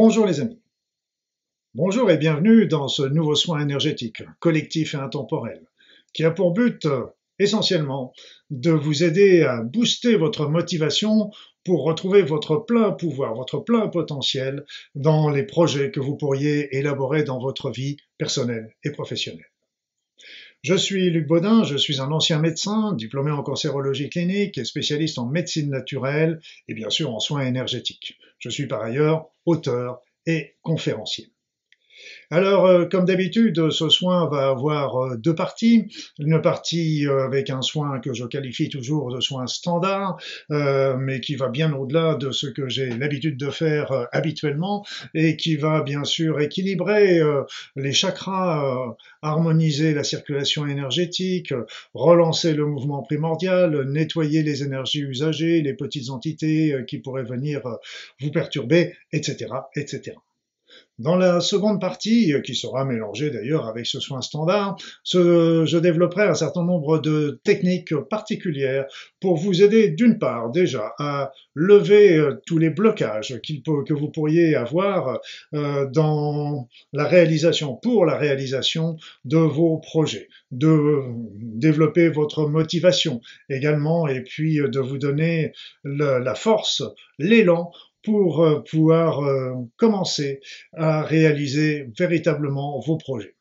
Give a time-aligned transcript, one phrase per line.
[0.00, 0.62] Bonjour les amis.
[1.74, 5.66] Bonjour et bienvenue dans ce nouveau soin énergétique, collectif et intemporel,
[6.12, 6.86] qui a pour but
[7.40, 8.12] essentiellement
[8.50, 11.32] de vous aider à booster votre motivation
[11.64, 14.64] pour retrouver votre plein pouvoir, votre plein potentiel
[14.94, 19.50] dans les projets que vous pourriez élaborer dans votre vie personnelle et professionnelle.
[20.62, 25.18] Je suis Luc Baudin, je suis un ancien médecin, diplômé en cancérologie clinique et spécialiste
[25.18, 28.18] en médecine naturelle et bien sûr en soins énergétiques.
[28.38, 31.32] Je suis par ailleurs auteur et conférencier.
[32.30, 35.86] Alors, euh, comme d'habitude, ce soin va avoir euh, deux parties.
[36.18, 40.18] Une partie euh, avec un soin que je qualifie toujours de soin standard,
[40.50, 45.56] mais qui va bien au-delà de ce que j'ai l'habitude de faire habituellement et qui
[45.56, 47.20] va bien sûr équilibrer
[47.76, 51.52] les chakras, harmoniser la circulation énergétique,
[51.94, 57.62] relancer le mouvement primordial, nettoyer les énergies usagées, les petites entités qui pourraient venir
[58.20, 60.16] vous perturber, etc., etc.
[60.98, 66.34] Dans la seconde partie, qui sera mélangée d'ailleurs avec ce soin standard, je développerai un
[66.34, 68.86] certain nombre de techniques particulières
[69.20, 74.54] pour vous aider d'une part déjà à lever euh, tous les blocages que vous pourriez
[74.54, 75.18] avoir
[75.54, 84.06] euh, dans la réalisation, pour la réalisation de vos projets, de développer votre motivation également
[84.08, 85.52] et puis de vous donner
[85.84, 86.82] la force,
[87.18, 87.72] l'élan
[88.08, 90.40] pour euh, pouvoir euh, commencer
[90.72, 93.34] à réaliser véritablement vos projets.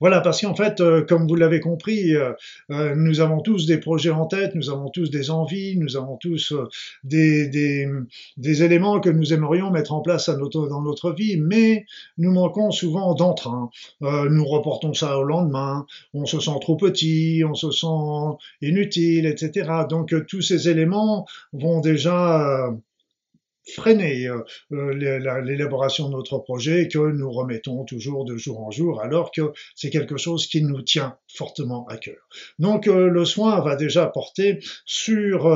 [0.00, 2.12] Voilà, parce qu'en fait, euh, comme vous l'avez compris,
[2.68, 6.54] nous avons tous des projets en tête, nous avons tous des envies, nous avons tous
[7.04, 7.86] des,
[8.38, 11.84] éléments que nous aimerions mettre en place dans notre vie, mais
[12.18, 13.70] nous manquons souvent d'entrain.
[14.00, 19.70] nous reportons ça au lendemain, on se sent trop petit, on se sent inutile, etc.
[19.88, 22.70] Donc tous ces éléments vont déjà
[23.68, 29.00] freiner euh, euh, l'élaboration de notre projet que nous remettons toujours de jour en jour
[29.00, 32.28] alors que c'est quelque chose qui nous tient fortement à cœur.
[32.58, 35.46] Donc euh, le soin va déjà porter sur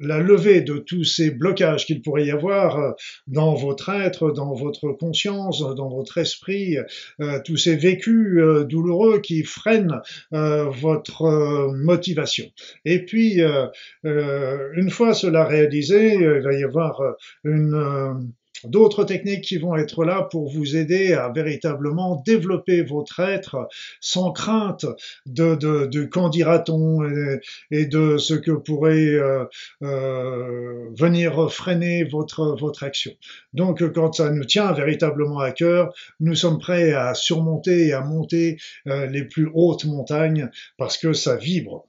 [0.00, 2.90] la levée de tous ces blocages qu'il pourrait y avoir euh,
[3.26, 6.76] dans votre être, dans votre conscience, dans votre esprit,
[7.20, 12.46] euh, tous ces vécus euh, douloureux qui freinent votre motivation.
[12.84, 13.40] Et puis,
[14.04, 17.00] une fois cela réalisé, il va y avoir
[17.44, 18.32] une
[18.64, 23.68] d'autres techniques qui vont être là pour vous aider à véritablement développer votre être
[24.00, 24.86] sans crainte
[25.26, 27.02] de, de, de qu'en dira-t-on
[27.70, 29.44] et, de ce que pourrait euh,
[29.82, 33.12] euh, venir freiner votre, votre action.
[33.52, 38.00] Donc quand ça nous tient véritablement à cœur, nous sommes prêts à surmonter et à
[38.00, 41.86] monter euh, les plus hautes montagnes parce que ça vibre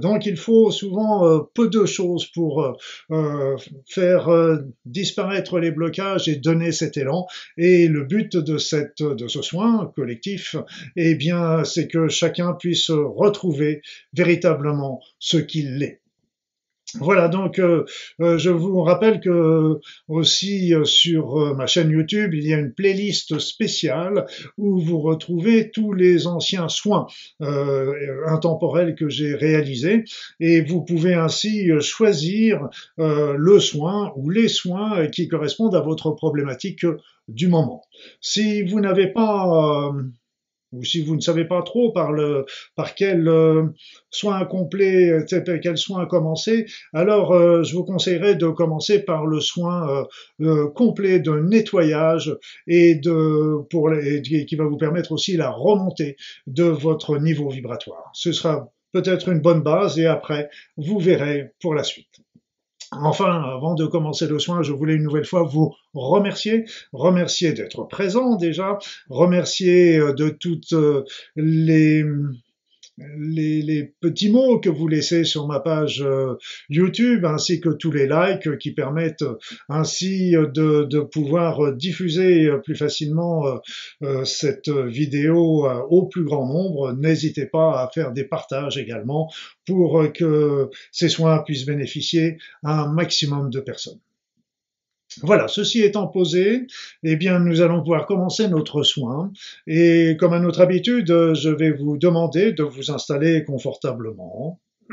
[0.00, 2.72] Donc il faut souvent euh, peu de choses pour euh,
[3.10, 4.28] euh, faire
[4.84, 7.26] disparaître les blocages et donner cet élan.
[7.58, 10.56] Et le but de, cette, de ce soin collectif,
[10.96, 13.82] eh bien, c'est que chacun puisse retrouver
[14.12, 16.01] véritablement ce qu'il est.
[16.98, 17.84] Voilà, donc euh,
[18.20, 22.72] euh, je vous rappelle que aussi euh, sur ma chaîne YouTube, il y a une
[22.72, 24.26] playlist spéciale
[24.58, 27.06] où vous retrouvez tous les anciens soins
[28.26, 30.04] intemporels que j'ai réalisés
[30.40, 36.86] et vous pouvez ainsi choisir le soin ou les soins qui correspondent à votre problématique
[37.28, 37.82] du moment.
[38.20, 39.92] Si vous n'avez pas
[40.72, 43.66] ou si vous ne savez pas trop par, le, par quel euh,
[44.10, 49.40] soin complet, euh, quel soin commencer, alors euh, je vous conseillerais de commencer par le
[49.40, 50.06] soin
[50.74, 56.16] complet de nettoyage et de pour les, qui va vous permettre aussi la remontée
[56.46, 58.10] de votre niveau vibratoire.
[58.14, 62.20] Ce sera peut-être une bonne base et après vous verrez pour la suite.
[63.00, 67.84] Enfin, avant de commencer le soin, je voulais une nouvelle fois vous remercier, remercier d'être
[67.84, 71.04] présent déjà, remercier euh, de toutes euh,
[72.98, 76.34] les petits mots que vous laissez sur ma page euh,
[76.68, 79.24] YouTube, ainsi que tous les likes qui permettent
[79.68, 83.44] ainsi de, de pouvoir diffuser plus facilement
[84.24, 86.92] cette vidéo au plus grand nombre.
[86.92, 89.32] N'hésitez pas à faire des partages également
[89.66, 94.00] pour que ces soins puissent bénéficier à un maximum de personnes.
[95.22, 96.66] Voilà, ceci étant posé,
[97.02, 99.32] eh bien, nous allons pouvoir commencer notre soin.
[99.66, 104.60] Et comme à notre habitude, je vais vous demander de vous installer confortablement,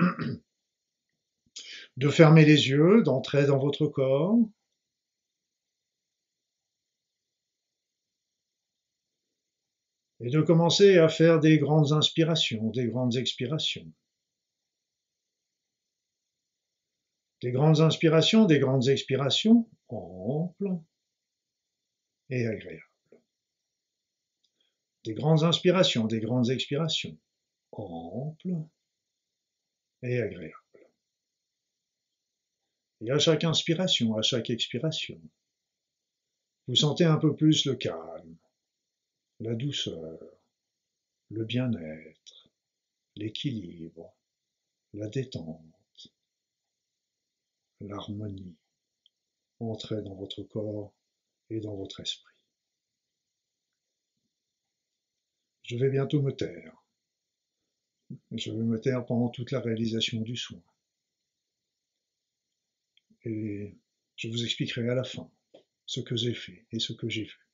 [1.98, 4.38] de fermer les yeux, d'entrer dans votre corps.
[10.22, 13.86] Et de commencer à faire des grandes inspirations, des grandes expirations.
[17.42, 20.80] Des grandes inspirations, des grandes expirations, ample,
[22.30, 22.84] et agréable.
[25.06, 27.18] Des grandes inspirations, des grandes expirations,
[27.72, 28.56] amples
[30.04, 30.54] et agréables.
[33.02, 35.22] Et à chaque inspiration, à chaque expiration,
[36.68, 38.38] vous sentez un peu plus le calme,
[39.40, 40.20] la douceur,
[41.30, 42.50] le bien-être,
[43.16, 44.14] l'équilibre,
[44.94, 45.79] la détente,
[47.82, 48.56] l'harmonie
[49.60, 50.94] entrer dans votre corps
[51.50, 52.36] et dans votre esprit.
[55.64, 56.76] Je vais bientôt me taire.
[58.32, 60.64] Je vais me taire pendant toute la réalisation du soin.
[63.24, 63.78] Et
[64.16, 65.30] je vous expliquerai à la fin
[65.86, 67.50] ce que j'ai fait et ce que j'ai vu.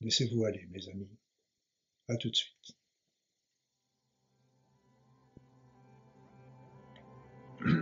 [0.00, 1.18] Laissez-vous aller, mes amis.
[2.08, 2.79] À tout de suite.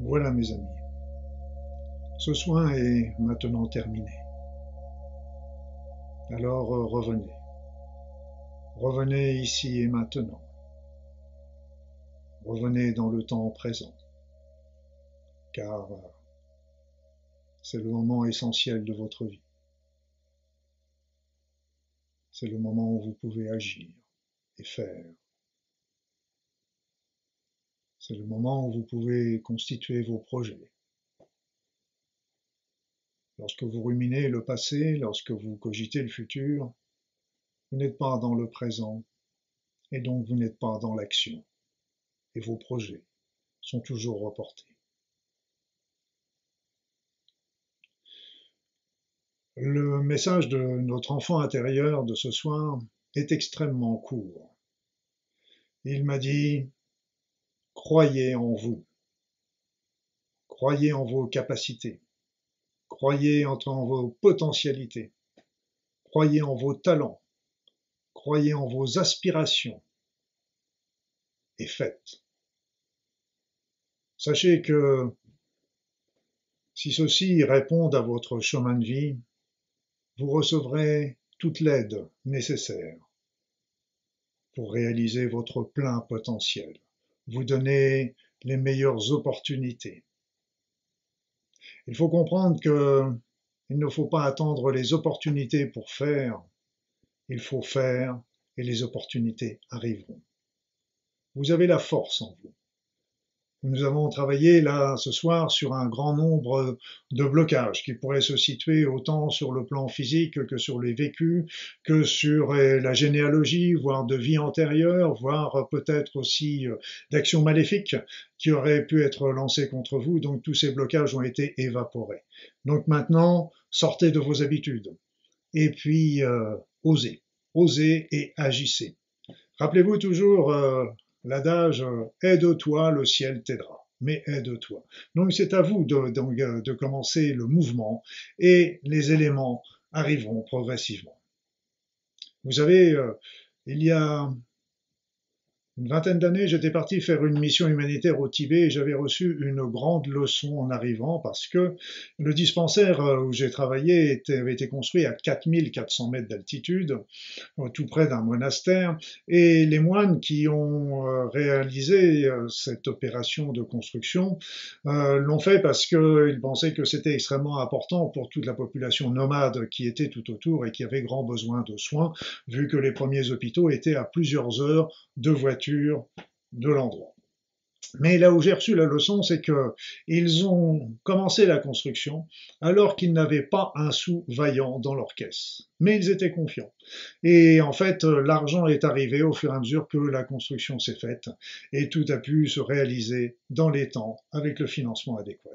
[0.00, 0.64] Voilà mes amis.
[2.18, 4.10] Ce soin est maintenant terminé.
[6.30, 7.32] Alors euh, revenez.
[8.76, 10.40] Revenez ici et maintenant.
[12.44, 13.92] Revenez dans le temps présent.
[15.52, 16.17] Car euh,
[17.70, 19.42] c'est le moment essentiel de votre vie.
[22.32, 23.90] C'est le moment où vous pouvez agir
[24.56, 25.04] et faire.
[27.98, 30.72] C'est le moment où vous pouvez constituer vos projets.
[33.38, 36.72] Lorsque vous ruminez le passé, lorsque vous cogitez le futur,
[37.70, 39.04] vous n'êtes pas dans le présent
[39.92, 41.44] et donc vous n'êtes pas dans l'action.
[42.34, 43.04] Et vos projets
[43.60, 44.77] sont toujours reportés.
[49.60, 52.78] Le message de notre enfant intérieur de ce soir
[53.16, 54.54] est extrêmement court.
[55.84, 56.70] Il m'a dit
[57.74, 58.86] Croyez en vous.
[60.46, 62.00] Croyez en vos capacités.
[62.88, 65.12] Croyez en vos potentialités.
[66.04, 67.20] Croyez en vos talents.
[68.14, 69.82] Croyez en vos aspirations.
[71.58, 72.22] Et faites.
[74.18, 75.12] Sachez que
[76.74, 79.18] si ceux-ci répondent à votre chemin de vie,
[80.18, 82.98] vous recevrez toute l'aide nécessaire
[84.54, 86.78] pour réaliser votre plein potentiel
[87.28, 90.04] vous donner les meilleures opportunités.
[91.86, 93.04] Il faut comprendre que
[93.70, 96.42] il ne faut pas attendre les opportunités pour faire,
[97.28, 98.18] il faut faire
[98.56, 100.22] et les opportunités arriveront.
[101.34, 102.54] Vous avez la force en vous.
[103.64, 106.78] Nous avons travaillé là ce soir sur un grand nombre
[107.10, 111.44] de blocages qui pourraient se situer autant sur le plan physique que sur les vécus,
[111.82, 116.76] que sur euh, la généalogie, voire de vie antérieure, voire peut-être aussi euh,
[117.10, 117.96] d'actions maléfiques
[118.38, 120.20] qui auraient pu être lancées contre vous.
[120.20, 122.22] Donc tous ces blocages ont été évaporés.
[122.64, 124.96] Donc maintenant, sortez de vos habitudes
[125.52, 127.22] et puis euh, osez,
[127.54, 128.96] osez et agissez.
[129.58, 130.52] Rappelez-vous toujours
[131.28, 131.84] L'adage
[132.22, 133.86] aide-toi, le ciel t'aidera.
[134.00, 134.82] Mais aide-toi.
[135.14, 138.02] Donc c'est à vous de, de, de commencer le mouvement
[138.38, 139.62] et les éléments
[139.92, 141.20] arriveront progressivement.
[142.44, 143.12] Vous savez, euh,
[143.66, 144.30] il y a
[145.78, 149.62] une vingtaine d'années, j'étais parti faire une mission humanitaire au Tibet et j'avais reçu une
[149.62, 151.76] grande leçon en arrivant parce que
[152.18, 156.98] le dispensaire euh, où j'ai travaillé avait été construit à 4400 mètres d'altitude,
[157.60, 163.62] euh, tout près d'un monastère, et les moines qui ont euh, réalisé cette opération de
[163.62, 164.38] construction
[164.84, 169.86] l'ont fait parce qu'ils pensaient que c'était extrêmement important pour toute la population nomade qui
[169.86, 172.12] était tout autour et qui avait grand besoin de soins,
[172.48, 177.14] vu que les premiers hôpitaux étaient à plusieurs heures de voiture de l'endroit.
[178.00, 179.72] Mais là où j'ai reçu la leçon, c'est que
[180.06, 182.26] ils ont commencé la construction
[182.60, 185.62] alors qu'ils n'avaient pas un sou vaillant dans leur caisse.
[185.80, 186.72] Mais ils étaient confiants.
[187.22, 190.98] Et en fait, l'argent est arrivé au fur et à mesure que la construction s'est
[190.98, 191.30] faite
[191.72, 195.50] et tout a pu se réaliser dans les temps avec le financement adéquat.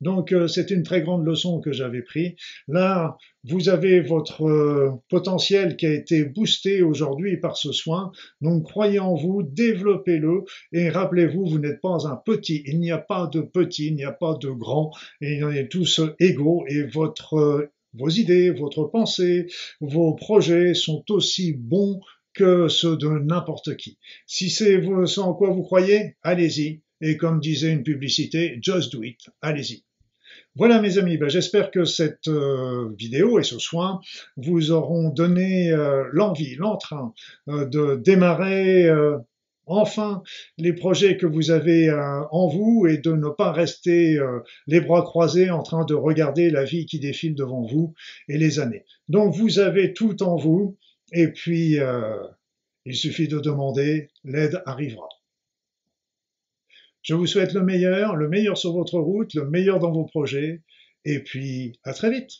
[0.00, 2.36] Donc euh, c'est une très grande leçon que j'avais pris.
[2.68, 8.12] Là, vous avez votre euh, potentiel qui a été boosté aujourd'hui par ce soin.
[8.40, 12.62] Donc croyez en vous, développez-le et rappelez-vous, vous n'êtes pas un petit.
[12.66, 14.90] Il n'y a pas de petit, il n'y a pas de grand.
[15.20, 16.86] Et on est tous égaux et
[17.32, 19.46] euh, vos idées, votre pensée,
[19.80, 22.00] vos projets sont aussi bons
[22.34, 23.98] que ceux de n'importe qui.
[24.26, 29.02] Si c'est ce en quoi vous croyez, allez-y, et comme disait une publicité, just do
[29.02, 29.84] it, allez-y.
[30.56, 34.00] Voilà mes amis, ben, j'espère que cette euh, vidéo et ce soin
[34.36, 37.12] vous auront donné euh, l'envie, l'entrain
[37.48, 38.88] euh, de démarrer
[39.66, 40.22] enfin
[40.58, 41.90] les projets que vous avez
[42.30, 44.18] en vous et de ne pas rester
[44.66, 47.94] les bras croisés en train de regarder la vie qui défile devant vous
[48.28, 48.84] et les années.
[49.08, 50.76] Donc vous avez tout en vous
[51.12, 51.78] et puis
[52.84, 55.08] il suffit de demander, l'aide arrivera.
[57.04, 60.62] Je vous souhaite le meilleur, le meilleur sur votre route, le meilleur dans vos projets,
[61.04, 62.30] et puis à très vite.